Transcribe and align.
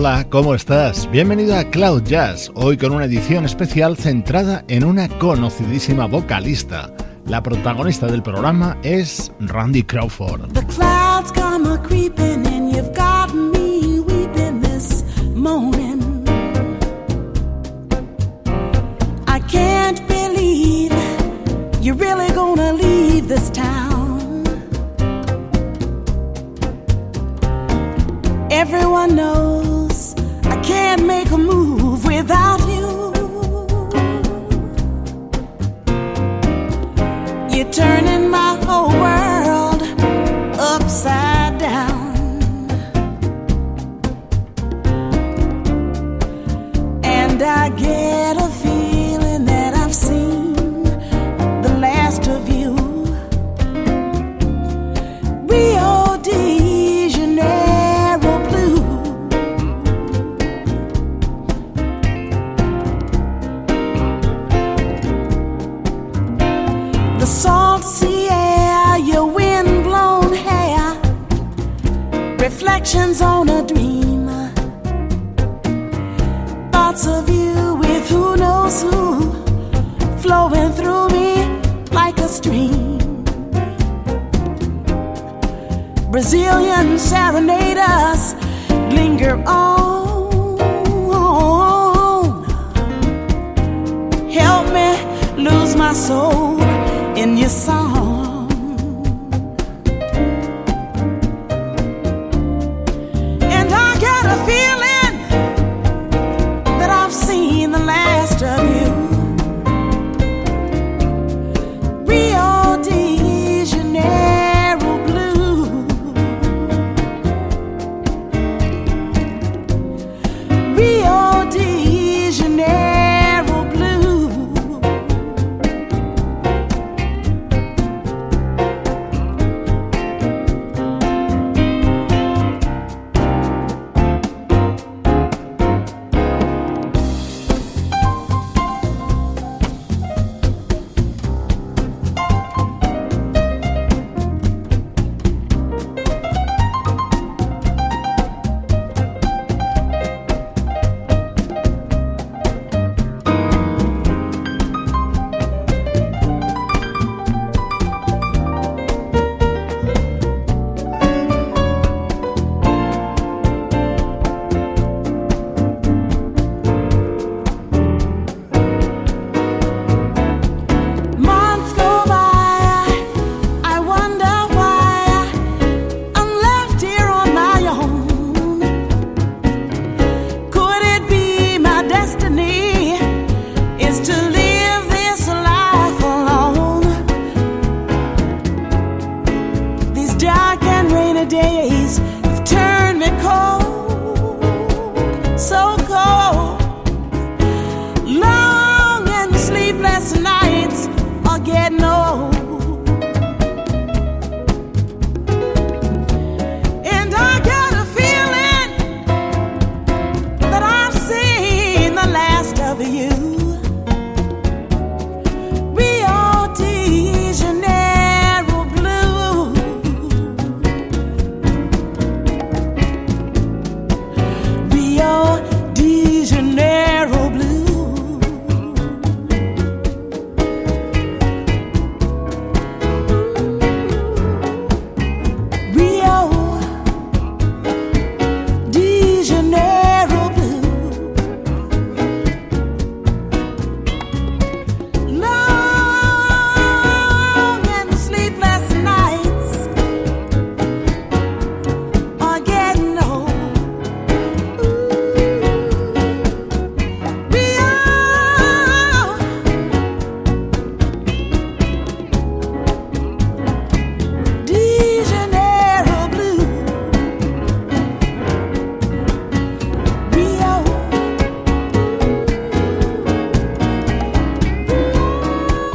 Hola, 0.00 0.28
¿cómo 0.30 0.54
estás? 0.54 1.10
Bienvenido 1.10 1.56
a 1.56 1.64
Cloud 1.64 2.04
Jazz, 2.04 2.52
hoy 2.54 2.76
con 2.76 2.92
una 2.92 3.06
edición 3.06 3.44
especial 3.44 3.96
centrada 3.96 4.64
en 4.68 4.84
una 4.84 5.08
conocidísima 5.08 6.06
vocalista. 6.06 6.94
La 7.24 7.42
protagonista 7.42 8.06
del 8.06 8.22
programa 8.22 8.78
es 8.84 9.32
Randy 9.40 9.82
Crawford. 9.82 10.52
The 10.52 10.64
clouds 10.66 11.32
come 11.32 11.68
a 11.68 11.82
creeping 11.82 12.46
and 12.46 12.70
you've 12.72 12.94
got 12.94 13.34
me 13.34 13.98
weeping 13.98 14.60
this 14.60 15.02
morning. 15.34 16.24
I 19.26 19.40
can't 19.50 20.00
believe 20.06 20.92
you're 21.82 21.98
really 21.98 22.32
gonna 22.36 22.72
leave 22.72 23.26
this 23.26 23.50
town. 23.50 24.44
Everyone 28.48 29.16
knows 29.16 29.37
make 31.28 31.34
a 31.34 31.38
move 31.38 32.04
without 32.06 32.67
Brazilian 86.30 86.98
serenaders 86.98 88.34
linger 88.92 89.42
on. 89.46 90.58
Help 94.30 94.66
me 94.74 95.42
lose 95.42 95.74
my 95.74 95.94
soul 95.94 96.60
in 97.16 97.38
your 97.38 97.48
song. 97.48 97.97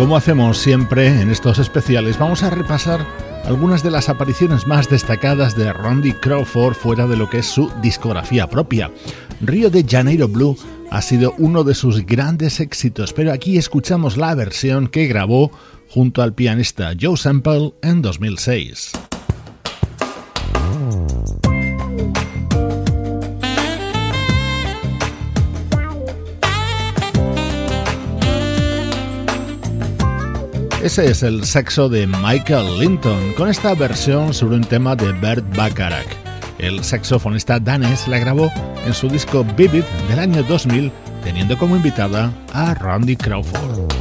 Como 0.03 0.17
hacemos 0.17 0.57
siempre 0.57 1.21
en 1.21 1.29
estos 1.29 1.59
especiales, 1.59 2.19
vamos 2.19 2.43
a 2.43 2.49
repasar 2.49 3.07
algunas 3.45 3.83
de 3.83 3.89
las 3.89 4.09
apariciones 4.09 4.67
más 4.67 4.89
destacadas 4.89 5.55
de 5.55 5.71
Randy 5.71 6.11
Crawford 6.11 6.73
fuera 6.73 7.07
de 7.07 7.15
lo 7.15 7.29
que 7.29 7.37
es 7.37 7.45
su 7.45 7.71
discografía 7.81 8.49
propia. 8.49 8.91
Río 9.39 9.69
de 9.69 9.85
Janeiro 9.87 10.27
Blue 10.27 10.57
ha 10.91 11.01
sido 11.01 11.33
uno 11.37 11.63
de 11.63 11.73
sus 11.73 12.05
grandes 12.05 12.59
éxitos, 12.59 13.13
pero 13.13 13.31
aquí 13.31 13.57
escuchamos 13.57 14.17
la 14.17 14.35
versión 14.35 14.89
que 14.89 15.07
grabó 15.07 15.51
junto 15.87 16.21
al 16.21 16.33
pianista 16.33 16.91
Joe 16.99 17.15
Sample 17.15 17.73
en 17.81 18.01
2006. 18.01 18.91
Ese 30.83 31.09
es 31.09 31.23
el 31.23 31.45
sexo 31.45 31.87
de 31.87 32.05
Michael 32.05 32.77
Linton, 32.77 33.31
con 33.37 33.47
esta 33.47 33.73
versión 33.73 34.33
sobre 34.33 34.57
un 34.57 34.65
tema 34.65 34.97
de 34.97 35.13
Bert 35.13 35.45
Bacharach. 35.55 36.05
El 36.59 36.83
saxofonista 36.83 37.57
danés 37.57 38.05
la 38.09 38.19
grabó 38.19 38.51
en 38.85 38.93
su 38.93 39.07
disco 39.07 39.45
Vivid 39.55 39.85
del 40.09 40.19
año 40.19 40.43
2000, 40.43 40.91
teniendo 41.23 41.57
como 41.57 41.77
invitada 41.77 42.33
a 42.51 42.73
Randy 42.73 43.15
Crawford. 43.15 43.93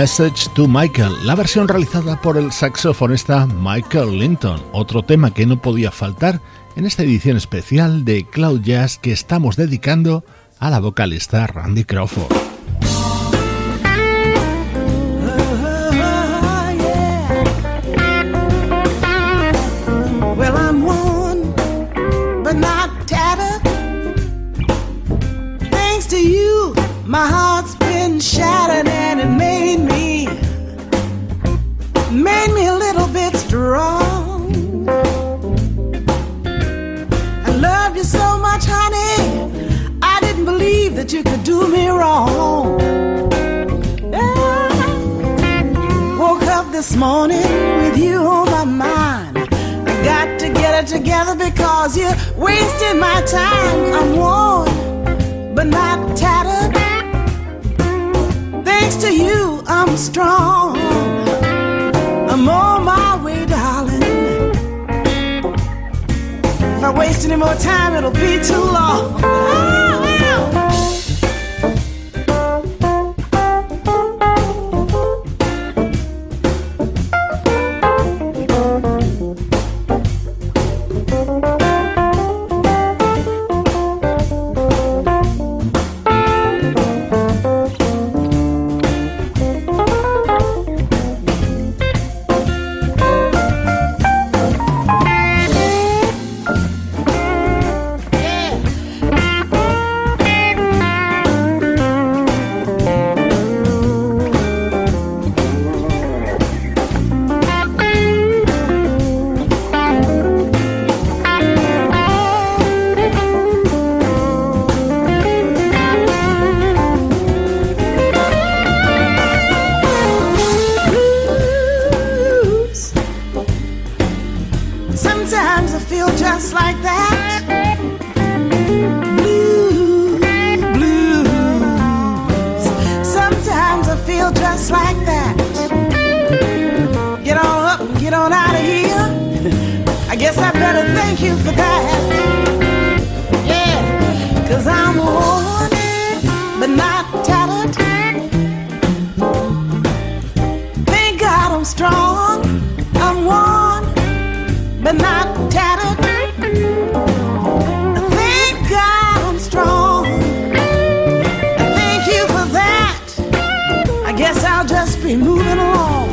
Message 0.00 0.48
to 0.54 0.66
Michael, 0.66 1.12
la 1.26 1.34
versión 1.34 1.68
realizada 1.68 2.18
por 2.18 2.38
el 2.38 2.52
saxofonista 2.52 3.44
Michael 3.44 4.18
Linton, 4.18 4.58
otro 4.72 5.02
tema 5.02 5.34
que 5.34 5.44
no 5.44 5.60
podía 5.60 5.90
faltar 5.90 6.40
en 6.74 6.86
esta 6.86 7.02
edición 7.02 7.36
especial 7.36 8.02
de 8.06 8.24
Cloud 8.24 8.62
Jazz 8.62 8.96
que 8.96 9.12
estamos 9.12 9.56
dedicando 9.56 10.24
a 10.58 10.70
la 10.70 10.80
vocalista 10.80 11.46
Randy 11.46 11.84
Crawford. 11.84 12.39
I'm 53.96 54.16
worn, 54.16 55.54
but 55.54 55.64
not 55.64 56.16
tattered. 56.16 56.74
Thanks 58.64 58.96
to 58.96 59.14
you, 59.14 59.62
I'm 59.66 59.96
strong. 59.96 60.76
I'm 62.28 62.48
on 62.48 62.84
my 62.84 63.22
way, 63.24 63.44
darling. 63.46 64.02
If 66.76 66.82
I 66.84 66.90
waste 66.96 67.24
any 67.24 67.36
more 67.36 67.54
time, 67.54 67.94
it'll 67.96 68.10
be 68.10 68.42
too 68.42 68.64
long. 68.78 69.79
Guess 164.20 164.44
I'll 164.44 164.66
just 164.66 165.02
be 165.02 165.16
moving 165.16 165.46
along. 165.46 166.09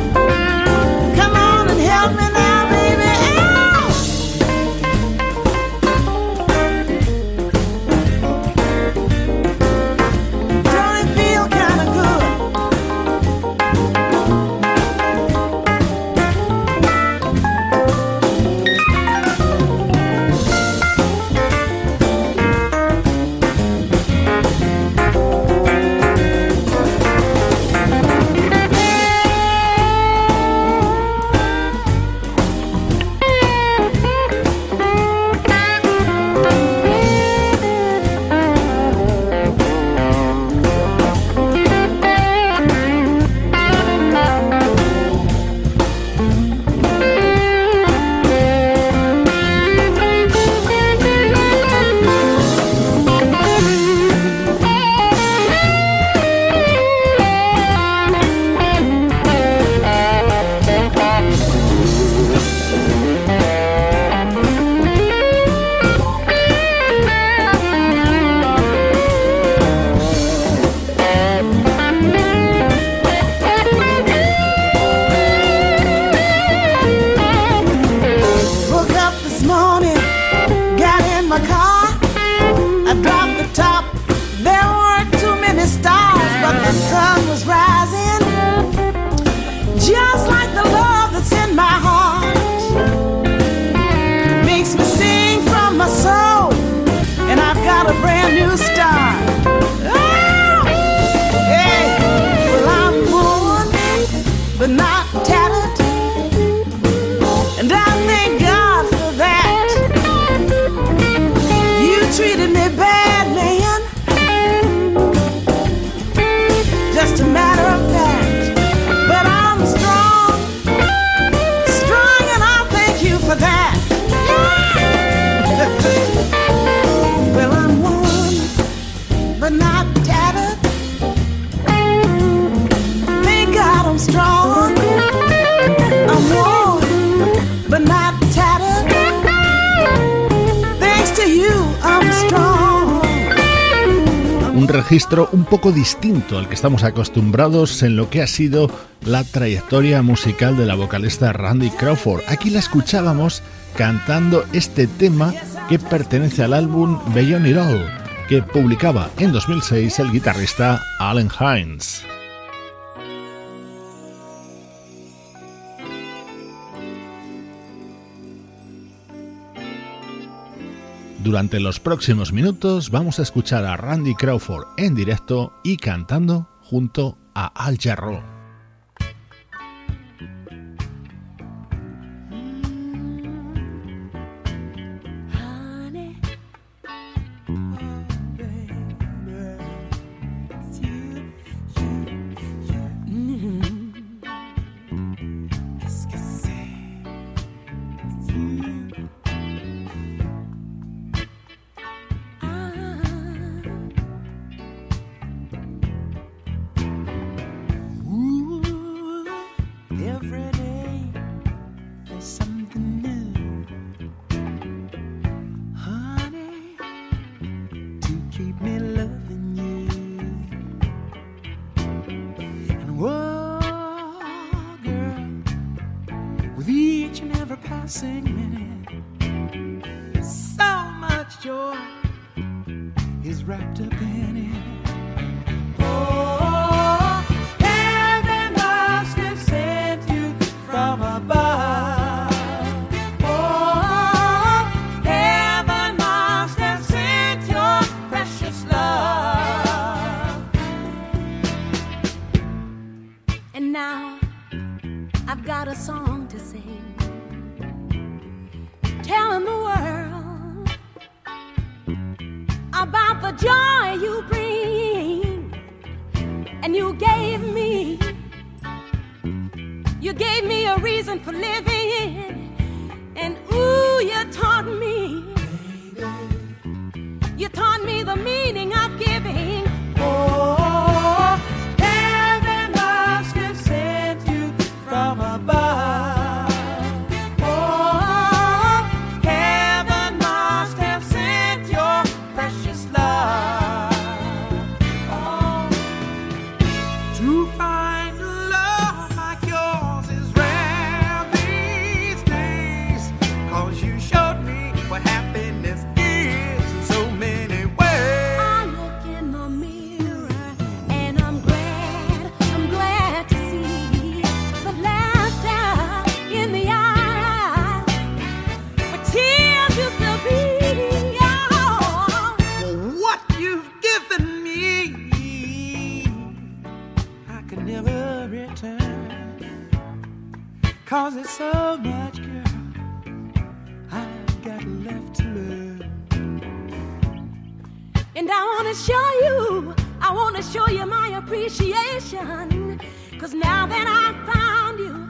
Registro 144.88 145.28
un 145.32 145.44
poco 145.44 145.70
distinto 145.70 146.38
al 146.38 146.48
que 146.48 146.54
estamos 146.54 146.82
acostumbrados 146.82 147.82
en 147.82 147.94
lo 147.94 148.08
que 148.08 148.22
ha 148.22 148.26
sido 148.26 148.70
la 149.04 149.22
trayectoria 149.22 150.00
musical 150.00 150.56
de 150.56 150.64
la 150.64 150.76
vocalista 150.76 151.30
Randy 151.34 151.68
Crawford. 151.68 152.22
Aquí 152.26 152.48
la 152.48 152.60
escuchábamos 152.60 153.42
cantando 153.76 154.46
este 154.54 154.86
tema 154.86 155.34
que 155.68 155.78
pertenece 155.78 156.42
al 156.42 156.54
álbum 156.54 156.98
Beyond 157.12 157.46
It 157.48 157.56
All, 157.58 157.86
que 158.30 158.40
publicaba 158.42 159.10
en 159.18 159.30
2006 159.30 159.98
el 159.98 160.10
guitarrista 160.10 160.82
Allen 160.98 161.28
Hines. 161.38 162.02
Durante 171.18 171.58
los 171.58 171.80
próximos 171.80 172.32
minutos 172.32 172.90
vamos 172.90 173.18
a 173.18 173.22
escuchar 173.22 173.64
a 173.64 173.76
Randy 173.76 174.14
Crawford 174.14 174.66
en 174.76 174.94
directo 174.94 175.52
y 175.64 175.76
cantando 175.76 176.48
junto 176.62 177.18
a 177.34 177.46
Al 177.46 177.76
Jarro. 177.78 178.37
singing. 227.88 228.86
So 230.22 230.64
much 231.00 231.40
joy 231.40 231.78
is 233.24 233.44
wrapped 233.44 233.80
up 233.80 233.92
in 233.92 234.52
it. 234.52 234.77
Cause 330.88 331.16
there's 331.16 331.28
so 331.28 331.76
much, 331.82 332.16
girl, 332.22 332.44
I've 333.92 334.42
got 334.42 334.64
left 334.64 335.16
to 335.16 335.24
live. 335.24 335.82
And 338.16 338.30
I 338.30 338.54
wanna 338.56 338.74
show 338.74 339.10
you, 339.26 339.74
I 340.00 340.14
wanna 340.14 340.42
show 340.42 340.66
you 340.68 340.86
my 340.86 341.08
appreciation. 341.08 342.80
Cause 343.20 343.34
now 343.34 343.66
that 343.66 343.86
I've 343.86 344.34
found 344.34 344.78
you, 344.78 345.07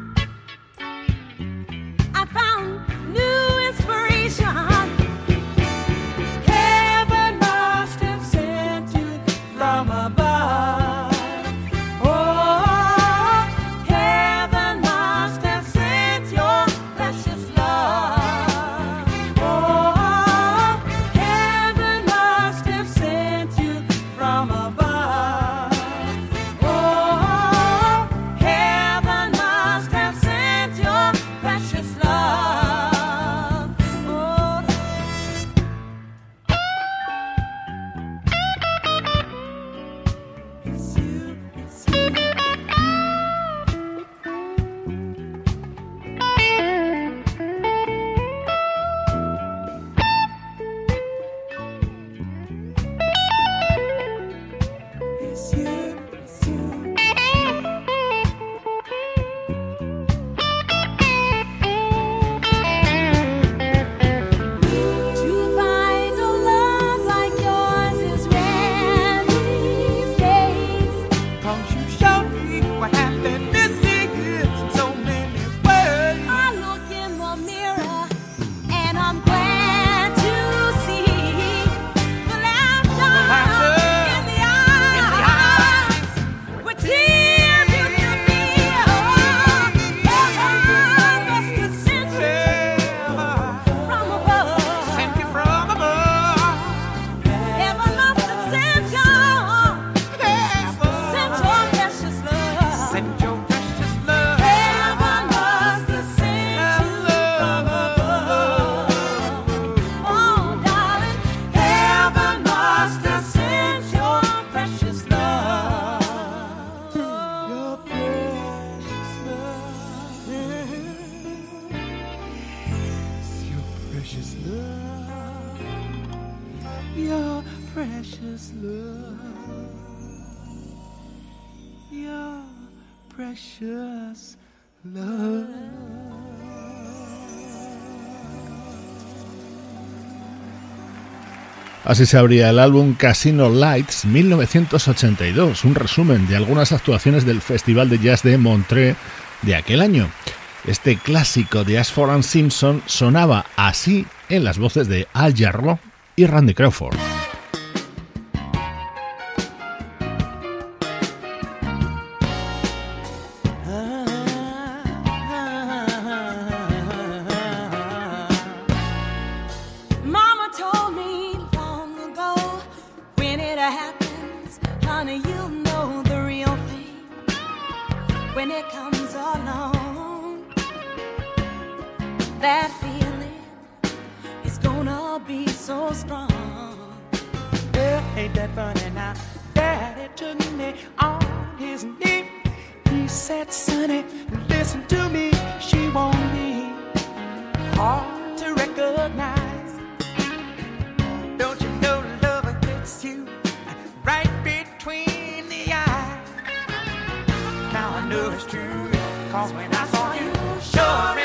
Así 141.88 142.04
se 142.04 142.18
abría 142.18 142.50
el 142.50 142.58
álbum 142.58 142.92
Casino 142.92 143.48
Lights 143.48 144.04
1982, 144.04 145.64
un 145.64 145.74
resumen 145.74 146.28
de 146.28 146.36
algunas 146.36 146.72
actuaciones 146.72 147.24
del 147.24 147.40
Festival 147.40 147.88
de 147.88 147.98
Jazz 147.98 148.22
de 148.22 148.36
Montreux 148.36 148.94
de 149.40 149.56
aquel 149.56 149.80
año. 149.80 150.10
Este 150.66 150.98
clásico 150.98 151.64
de 151.64 151.78
Ashford 151.78 152.24
Simpson 152.24 152.82
sonaba 152.84 153.46
así 153.56 154.04
en 154.28 154.44
las 154.44 154.58
voces 154.58 154.86
de 154.86 155.08
Al 155.14 155.34
Jarreau 155.34 155.78
y 156.14 156.26
Randy 156.26 156.52
Crawford. 156.52 157.17
know 208.08 208.30
it's 208.30 208.46
true. 208.46 208.90
Cause 209.30 209.52
when 209.52 209.70
I 209.74 209.86
saw 209.86 210.14
you, 210.14 210.32
sure. 210.62 211.17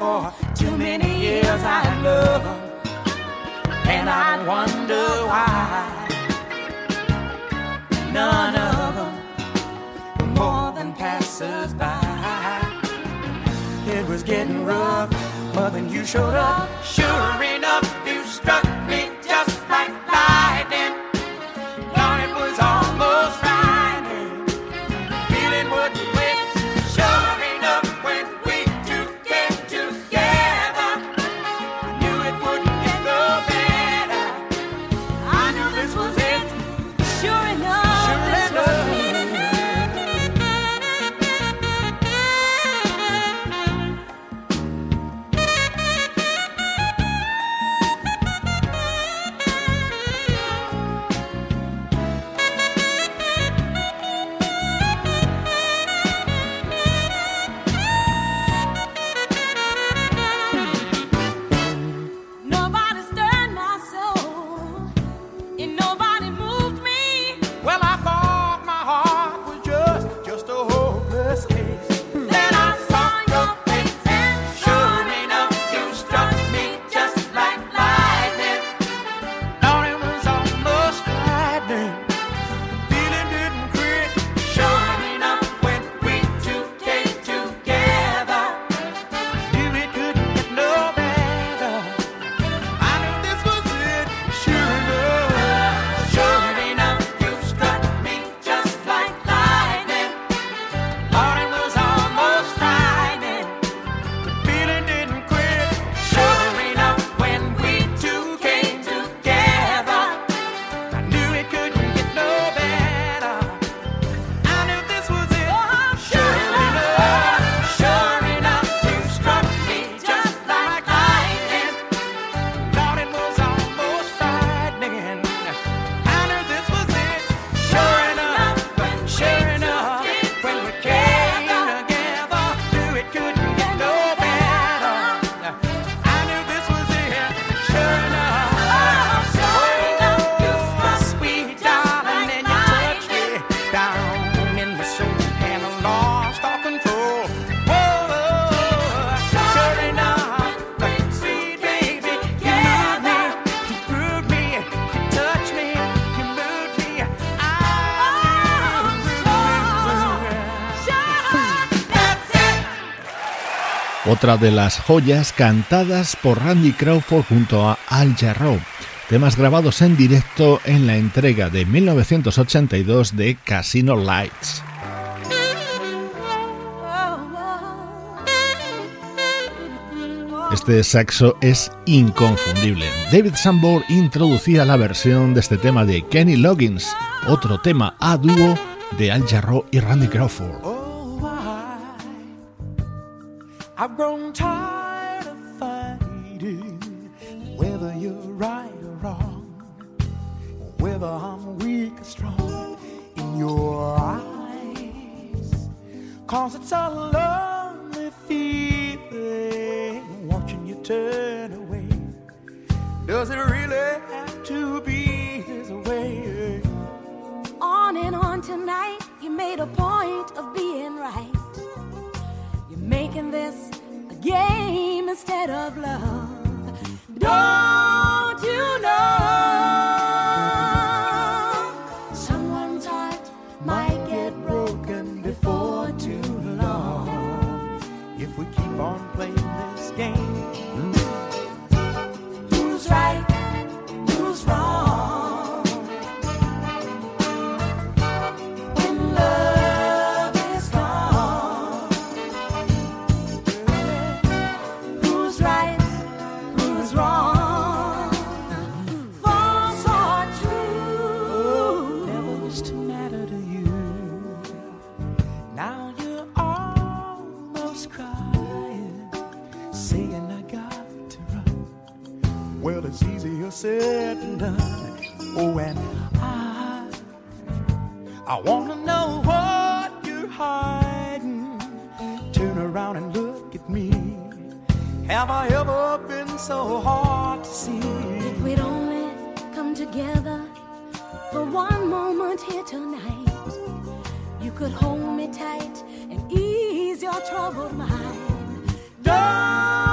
for 0.00 0.32
too 0.54 0.74
many 0.78 1.20
years 1.20 1.62
I 1.62 1.82
love 2.00 2.42
them, 2.42 2.60
and 3.84 4.08
I 4.08 4.42
wonder 4.52 5.06
why 5.30 6.08
none 8.10 8.54
of 8.56 8.94
them 8.98 9.14
were 10.18 10.32
more 10.40 10.72
than 10.72 10.94
passers 10.94 11.74
by. 11.74 12.00
It 13.88 14.08
was 14.08 14.22
getting 14.22 14.64
rough, 14.64 15.10
but 15.52 15.68
then 15.74 15.90
you 15.90 16.06
showed 16.06 16.32
up, 16.34 16.70
sure. 16.82 17.49
Otra 164.20 164.36
de 164.36 164.50
las 164.50 164.78
joyas 164.78 165.32
cantadas 165.32 166.14
por 166.14 166.44
Randy 166.44 166.72
Crawford 166.72 167.24
junto 167.24 167.66
a 167.66 167.78
Al 167.88 168.14
Jarreau, 168.14 168.60
temas 169.08 169.34
grabados 169.34 169.80
en 169.80 169.96
directo 169.96 170.60
en 170.66 170.86
la 170.86 170.98
entrega 170.98 171.48
de 171.48 171.64
1982 171.64 173.16
de 173.16 173.38
Casino 173.42 173.96
Lights. 173.96 174.62
Este 180.52 180.84
saxo 180.84 181.38
es 181.40 181.72
inconfundible. 181.86 182.84
David 183.10 183.36
Sambor 183.36 183.84
introducía 183.88 184.66
la 184.66 184.76
versión 184.76 185.32
de 185.32 185.40
este 185.40 185.56
tema 185.56 185.86
de 185.86 186.02
Kenny 186.02 186.36
Loggins, 186.36 186.94
otro 187.26 187.58
tema 187.62 187.94
a 187.98 188.18
dúo 188.18 188.54
de 188.98 189.12
Al 189.12 189.26
Jarreau 189.26 189.64
y 189.70 189.80
Randy 189.80 190.08
Crawford. 190.08 190.69
I've 193.82 193.96
grown 193.96 194.34
tired 194.34 195.26
of 195.26 195.38
fighting 195.58 196.78
whether 197.56 197.94
you're 197.94 198.12
right 198.12 198.74
or 198.84 198.92
wrong, 199.00 199.54
whether 200.76 201.06
I'm 201.06 201.58
weak 201.60 201.98
or 201.98 202.04
strong 202.04 202.76
in 203.16 203.38
your 203.38 203.96
eyes. 203.98 205.70
Cause 206.26 206.56
it's 206.56 206.72
a 206.72 206.90
lonely 206.90 208.10
feeling 208.28 210.28
watching 210.28 210.66
you 210.66 210.74
turn 210.82 211.54
away. 211.54 211.88
Does 213.06 213.30
it 213.30 213.38
really 213.38 213.98
have 214.10 214.44
to 214.44 214.82
be 214.82 215.40
this 215.48 215.70
way? 215.88 216.60
On 217.62 217.96
and 217.96 218.14
on 218.14 218.42
tonight, 218.42 218.98
you 219.22 219.30
made 219.30 219.58
a 219.58 219.66
point 219.68 220.32
of 220.36 220.52
being 220.52 220.96
right 220.96 221.39
making 222.90 223.30
this 223.30 223.70
a 224.10 224.14
game 224.14 225.08
instead 225.08 225.48
of 225.48 225.78
love. 225.78 226.28
Don't 227.18 228.42
you 228.42 228.82
know? 228.82 229.19
Said 273.60 274.16
and 274.16 274.40
done. 274.40 274.56
Oh, 275.36 275.58
and 275.58 275.78
I, 276.14 276.88
I 278.26 278.40
wanna 278.40 278.74
know 278.76 279.20
what 279.22 279.92
you're 280.06 280.28
hiding. 280.28 281.60
Turn 282.32 282.56
around 282.56 282.96
and 282.96 283.14
look 283.14 283.54
at 283.54 283.68
me. 283.68 283.90
Have 285.08 285.28
I 285.28 285.48
ever 285.48 285.98
been 286.08 286.38
so 286.38 286.80
hard 286.80 287.44
to 287.44 287.50
see? 287.50 287.80
If 288.30 288.40
we'd 288.40 288.60
only 288.60 289.12
come 289.54 289.74
together 289.74 290.40
for 291.30 291.44
one 291.44 291.86
moment 291.90 292.40
here 292.40 292.64
tonight, 292.64 293.28
you 294.40 294.52
could 294.52 294.72
hold 294.72 295.18
me 295.18 295.26
tight 295.26 295.76
and 296.10 296.32
ease 296.32 297.02
your 297.02 297.20
troubled 297.28 297.76
mind. 297.76 298.74
Don't 299.02 299.89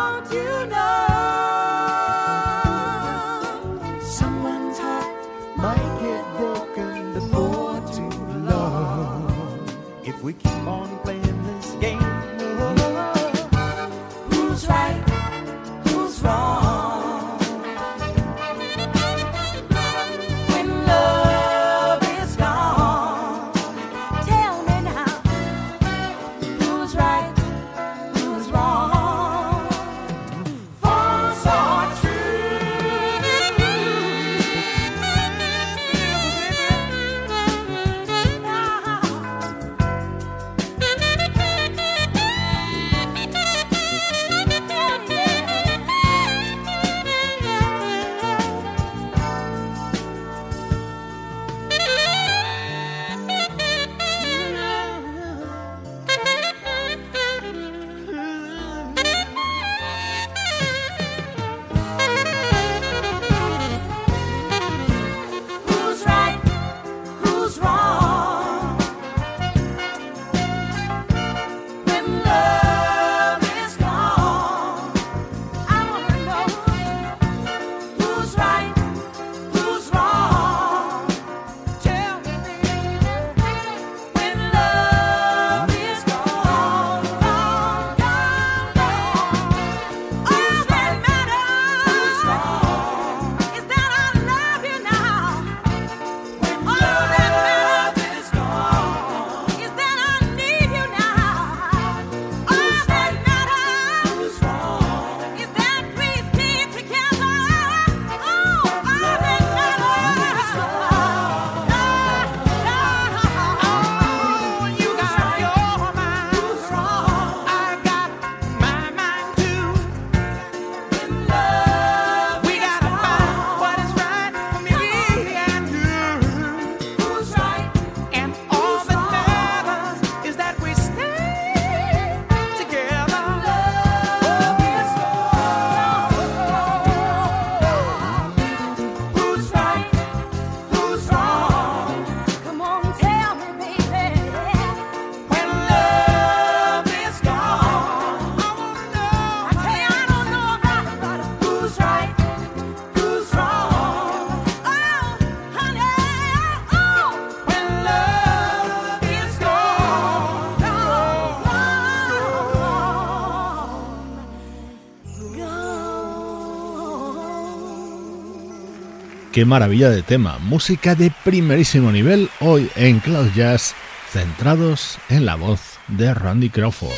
qué 169.38 169.46
maravilla 169.46 169.92
de 169.92 170.02
tema, 170.02 170.40
música 170.40 170.96
de 170.96 171.12
primerísimo 171.24 171.92
nivel 171.92 172.28
hoy 172.40 172.72
en 172.76 173.00
Cloud 173.00 173.28
Jazz, 173.36 173.76
centrados 174.10 174.98
en 175.10 175.28
la 175.28 175.36
voz 175.36 175.78
de 175.90 176.12
Randy 176.12 176.50
Crawford. 176.50 176.90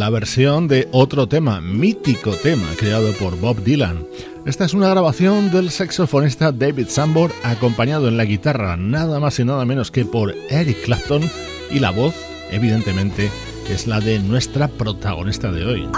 la 0.00 0.08
versión 0.08 0.66
de 0.66 0.88
otro 0.92 1.28
tema, 1.28 1.60
mítico 1.60 2.32
tema 2.32 2.66
creado 2.78 3.12
por 3.12 3.38
Bob 3.38 3.62
Dylan. 3.62 4.06
Esta 4.46 4.64
es 4.64 4.72
una 4.72 4.88
grabación 4.88 5.50
del 5.50 5.70
saxofonista 5.70 6.50
David 6.50 6.88
Sambor, 6.88 7.30
acompañado 7.44 8.08
en 8.08 8.16
la 8.16 8.24
guitarra 8.24 8.76
nada 8.76 9.20
más 9.20 9.38
y 9.38 9.44
nada 9.44 9.66
menos 9.66 9.90
que 9.90 10.06
por 10.06 10.34
Eric 10.48 10.82
Clapton, 10.84 11.22
y 11.70 11.78
la 11.78 11.90
voz, 11.90 12.14
evidentemente, 12.50 13.30
es 13.68 13.86
la 13.86 14.00
de 14.00 14.18
nuestra 14.18 14.68
protagonista 14.68 15.52
de 15.52 15.64
hoy. 15.66 15.88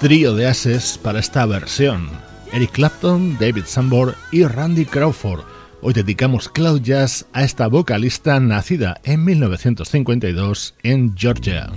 Trío 0.00 0.34
de 0.34 0.46
ases 0.46 0.98
para 1.02 1.18
esta 1.18 1.44
versión. 1.44 2.08
Eric 2.52 2.72
Clapton, 2.72 3.36
David 3.38 3.64
Sambor 3.66 4.14
y 4.30 4.44
Randy 4.44 4.84
Crawford. 4.84 5.40
Hoy 5.82 5.92
dedicamos 5.92 6.48
Cloud 6.48 6.82
Jazz 6.82 7.26
a 7.32 7.42
esta 7.42 7.66
vocalista 7.66 8.38
nacida 8.38 9.00
en 9.02 9.24
1952 9.24 10.74
en 10.82 11.16
Georgia. 11.16 11.70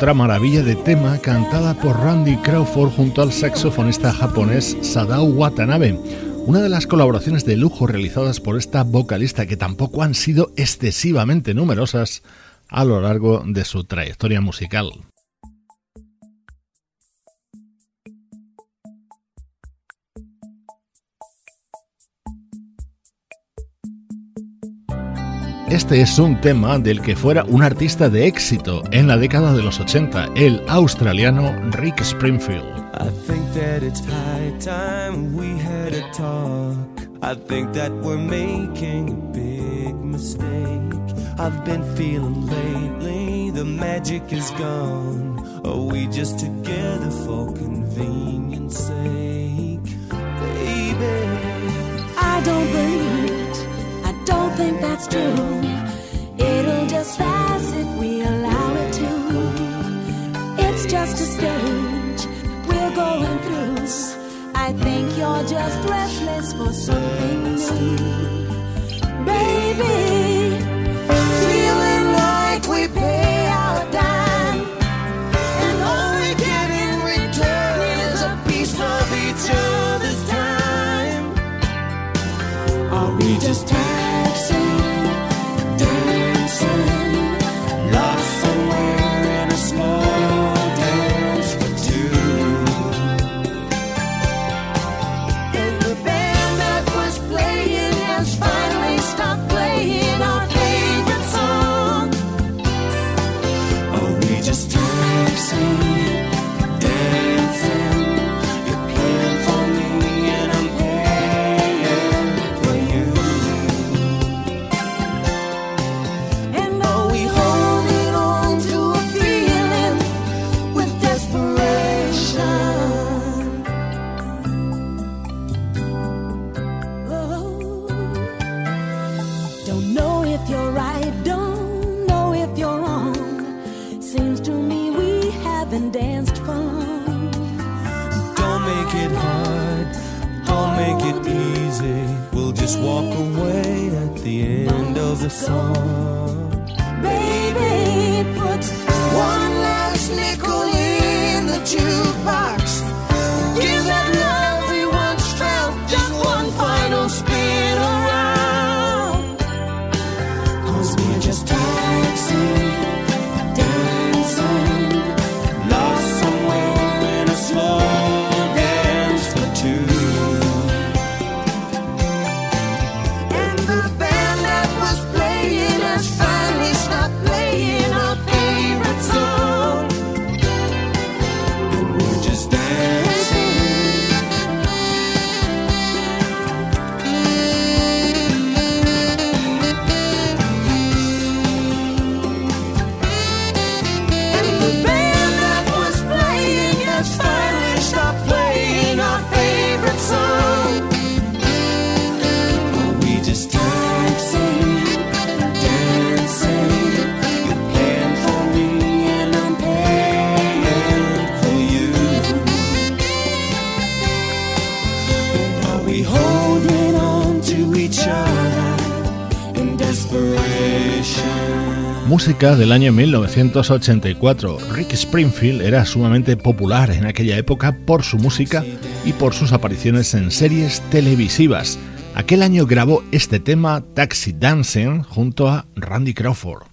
Otra 0.00 0.14
maravilla 0.14 0.62
de 0.62 0.76
tema 0.76 1.18
cantada 1.18 1.74
por 1.74 1.94
Randy 1.94 2.38
Crawford 2.38 2.88
junto 2.88 3.20
al 3.20 3.32
saxofonista 3.32 4.14
japonés 4.14 4.74
Sadao 4.80 5.24
Watanabe. 5.24 5.92
Una 6.46 6.62
de 6.62 6.70
las 6.70 6.86
colaboraciones 6.86 7.44
de 7.44 7.58
lujo 7.58 7.86
realizadas 7.86 8.40
por 8.40 8.56
esta 8.56 8.82
vocalista 8.82 9.44
que 9.44 9.58
tampoco 9.58 10.02
han 10.02 10.14
sido 10.14 10.52
excesivamente 10.56 11.52
numerosas 11.52 12.22
a 12.70 12.86
lo 12.86 13.02
largo 13.02 13.42
de 13.44 13.62
su 13.66 13.84
trayectoria 13.84 14.40
musical. 14.40 14.90
Este 25.70 26.00
es 26.00 26.18
un 26.18 26.40
tema 26.40 26.80
del 26.80 27.00
que 27.00 27.14
fuera 27.14 27.44
un 27.44 27.62
artista 27.62 28.08
de 28.08 28.26
éxito 28.26 28.82
en 28.90 29.06
la 29.06 29.16
década 29.16 29.52
de 29.52 29.62
los 29.62 29.78
80, 29.78 30.30
el 30.34 30.64
australiano 30.66 31.54
Rick 31.70 32.00
Springfield. 32.00 32.64
I 32.94 33.08
think 33.24 33.52
that 33.54 33.84
it's 33.84 34.00
high 34.00 34.52
time 34.58 35.36
we 35.36 35.56
had 35.60 35.94
a 35.94 36.02
talk. 36.10 36.76
I 37.22 37.36
think 37.46 37.72
that 37.74 37.92
we're 38.02 38.18
making 38.18 39.10
a 39.10 39.32
big 39.32 39.94
mistake. 39.94 40.90
I've 41.38 41.64
been 41.64 41.84
feeling 41.94 42.48
lately 42.48 43.52
the 43.52 43.64
magic 43.64 44.32
is 44.32 44.50
gone. 44.58 45.38
Are 45.64 45.86
we 45.86 46.08
just 46.08 46.40
together 46.40 47.12
for 47.24 47.46
convenience 47.52 48.76
sake? 48.76 49.86
Baby, 50.10 51.28
I 52.18 52.42
don't 52.44 52.72
believe 52.72 53.19
don't 54.32 54.52
think 54.60 54.80
that's 54.80 55.06
true. 55.14 55.42
It'll 56.38 56.86
just 56.86 57.18
pass 57.18 57.64
if 57.82 57.88
we 58.00 58.22
allow 58.22 58.68
it 58.82 58.92
to. 59.00 59.10
It's 60.66 60.84
just 60.94 61.14
a 61.24 61.28
stage 61.36 62.22
we're 62.68 62.94
going 62.94 63.38
through. 63.44 63.60
I 64.66 64.72
think 64.84 65.04
you're 65.18 65.44
just 65.56 65.78
restless 65.88 66.52
for 66.52 66.72
something 66.72 67.38
new. 67.56 67.96
Baby, 69.30 69.98
feeling 71.42 72.04
like 72.22 72.62
we 72.68 72.82
pay 72.88 73.39
Música 222.10 222.56
del 222.56 222.72
año 222.72 222.90
1984. 222.90 224.58
Rick 224.72 224.94
Springfield 224.94 225.62
era 225.62 225.86
sumamente 225.86 226.36
popular 226.36 226.90
en 226.90 227.06
aquella 227.06 227.36
época 227.36 227.70
por 227.86 228.02
su 228.02 228.18
música 228.18 228.64
y 229.04 229.12
por 229.12 229.32
sus 229.32 229.52
apariciones 229.52 230.12
en 230.14 230.32
series 230.32 230.80
televisivas. 230.90 231.78
Aquel 232.16 232.42
año 232.42 232.66
grabó 232.66 233.04
este 233.12 233.38
tema 233.38 233.84
Taxi 233.94 234.32
Dancing 234.32 235.04
junto 235.04 235.46
a 235.46 235.66
Randy 235.76 236.12
Crawford. 236.12 236.64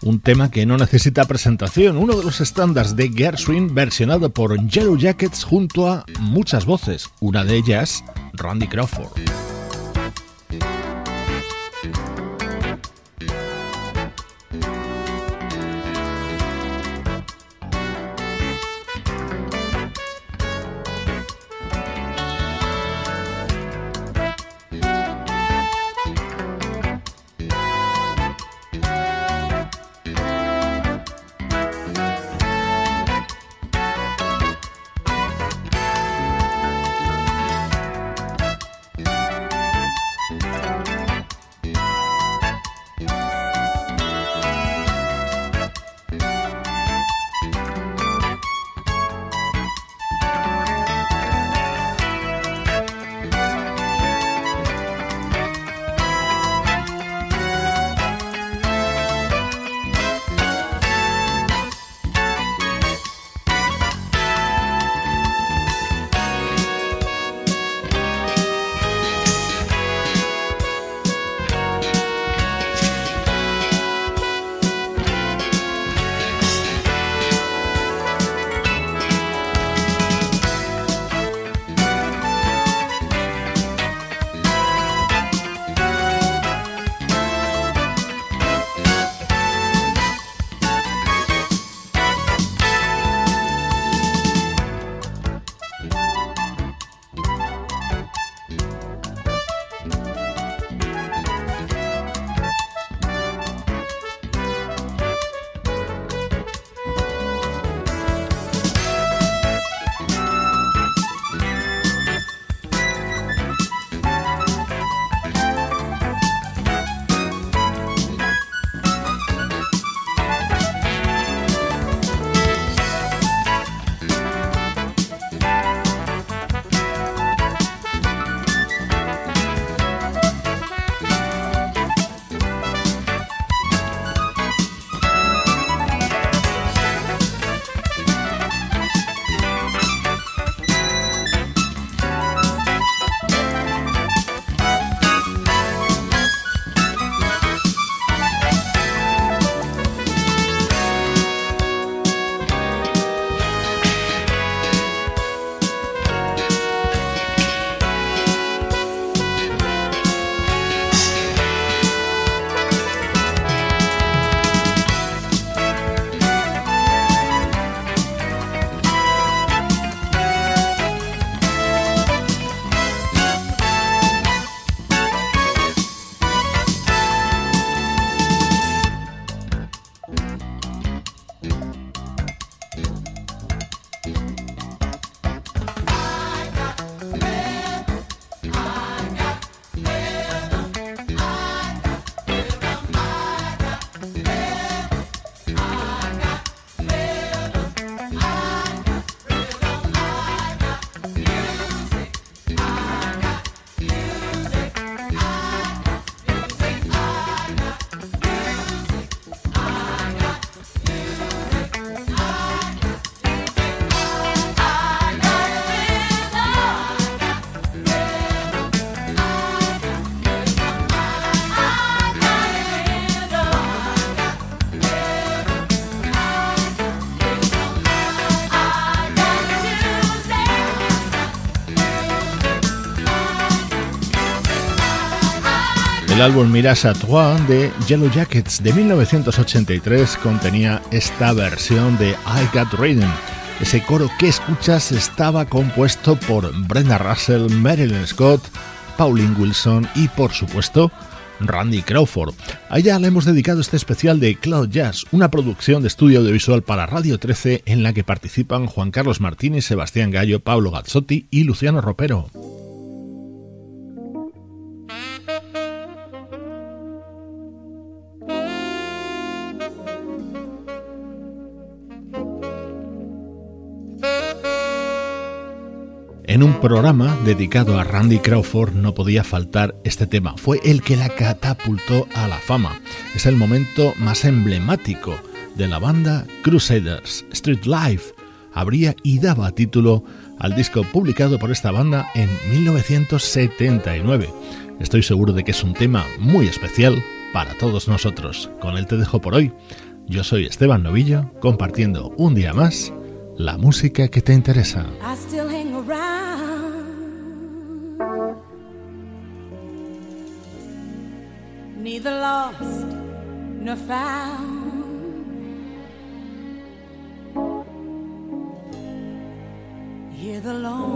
Un 0.00 0.20
tema 0.20 0.50
que 0.50 0.64
no 0.64 0.78
necesita 0.78 1.26
presentación, 1.26 1.98
uno 1.98 2.16
de 2.16 2.24
los 2.24 2.40
estándares 2.40 2.96
de 2.96 3.10
Gershwin 3.10 3.74
versionado 3.74 4.30
por 4.30 4.58
Yellow 4.68 4.96
Jackets 4.96 5.44
junto 5.44 5.86
a 5.86 6.06
muchas 6.18 6.64
voces, 6.64 7.10
una 7.20 7.44
de 7.44 7.56
ellas 7.56 8.02
Randy 8.32 8.68
Crawford. 8.68 9.55
El 236.16 236.22
álbum 236.22 236.50
Mirage 236.50 236.88
à 236.88 236.94
Trois 236.94 237.46
de 237.46 237.70
Yellow 237.86 238.10
Jackets 238.10 238.62
de 238.62 238.72
1983 238.72 240.16
contenía 240.16 240.80
esta 240.90 241.34
versión 241.34 241.98
de 241.98 242.12
I 242.12 242.56
Got 242.56 242.72
Rhythm. 242.72 243.06
Ese 243.60 243.82
coro 243.82 244.08
que 244.18 244.28
escuchas 244.28 244.92
estaba 244.92 245.44
compuesto 245.44 246.16
por 246.16 246.50
Brenda 246.66 246.96
Russell, 246.96 247.50
Marilyn 247.50 248.06
Scott, 248.06 248.40
Pauline 248.96 249.36
Wilson 249.38 249.86
y 249.94 250.08
por 250.08 250.32
supuesto 250.32 250.90
Randy 251.40 251.82
Crawford. 251.82 252.32
A 252.70 252.78
ella 252.78 252.98
le 252.98 253.08
hemos 253.08 253.26
dedicado 253.26 253.60
este 253.60 253.76
especial 253.76 254.18
de 254.18 254.36
Cloud 254.36 254.70
Jazz, 254.70 255.04
una 255.12 255.30
producción 255.30 255.82
de 255.82 255.88
estudio 255.88 256.20
audiovisual 256.20 256.62
para 256.62 256.86
Radio 256.86 257.18
13 257.18 257.62
en 257.66 257.82
la 257.82 257.92
que 257.92 258.04
participan 258.04 258.68
Juan 258.68 258.90
Carlos 258.90 259.20
Martínez, 259.20 259.66
Sebastián 259.66 260.10
Gallo, 260.12 260.40
Pablo 260.40 260.70
Gazzotti 260.70 261.26
y 261.30 261.44
Luciano 261.44 261.82
Ropero. 261.82 262.30
En 276.36 276.42
un 276.42 276.60
programa 276.60 277.16
dedicado 277.24 277.80
a 277.80 277.84
Randy 277.84 278.18
Crawford 278.18 278.74
no 278.74 278.92
podía 278.92 279.24
faltar 279.24 279.74
este 279.84 280.06
tema. 280.06 280.34
Fue 280.36 280.60
el 280.64 280.82
que 280.82 280.94
la 280.94 281.08
catapultó 281.08 282.06
a 282.14 282.28
la 282.28 282.36
fama. 282.36 282.78
Es 283.14 283.24
el 283.24 283.36
momento 283.36 283.94
más 283.96 284.26
emblemático 284.26 285.14
de 285.54 285.66
la 285.66 285.78
banda 285.78 286.26
Crusaders. 286.42 287.24
Street 287.32 287.64
Life 287.64 288.12
abría 288.52 288.94
y 289.02 289.18
daba 289.18 289.50
título 289.52 290.04
al 290.38 290.54
disco 290.54 290.82
publicado 290.92 291.38
por 291.38 291.50
esta 291.50 291.70
banda 291.70 292.10
en 292.14 292.28
1979. 292.50 294.30
Estoy 294.78 295.02
seguro 295.02 295.32
de 295.32 295.42
que 295.42 295.52
es 295.52 295.64
un 295.64 295.72
tema 295.72 296.04
muy 296.18 296.48
especial 296.48 297.02
para 297.32 297.56
todos 297.56 297.88
nosotros. 297.88 298.50
Con 298.60 298.76
él 298.76 298.86
te 298.86 298.98
dejo 298.98 299.22
por 299.22 299.34
hoy. 299.34 299.54
Yo 300.06 300.22
soy 300.22 300.44
Esteban 300.44 300.82
Novillo, 300.82 301.32
compartiendo 301.40 302.12
un 302.18 302.34
día 302.34 302.52
más 302.52 302.92
la 303.38 303.56
música 303.56 304.08
que 304.08 304.20
te 304.20 304.34
interesa. 304.34 304.86
Neither 311.76 312.10
lost 312.10 312.86
nor 313.64 313.76
found. 313.76 314.56
Hear 320.12 320.40
the 320.40 320.54
lonely 320.54 320.95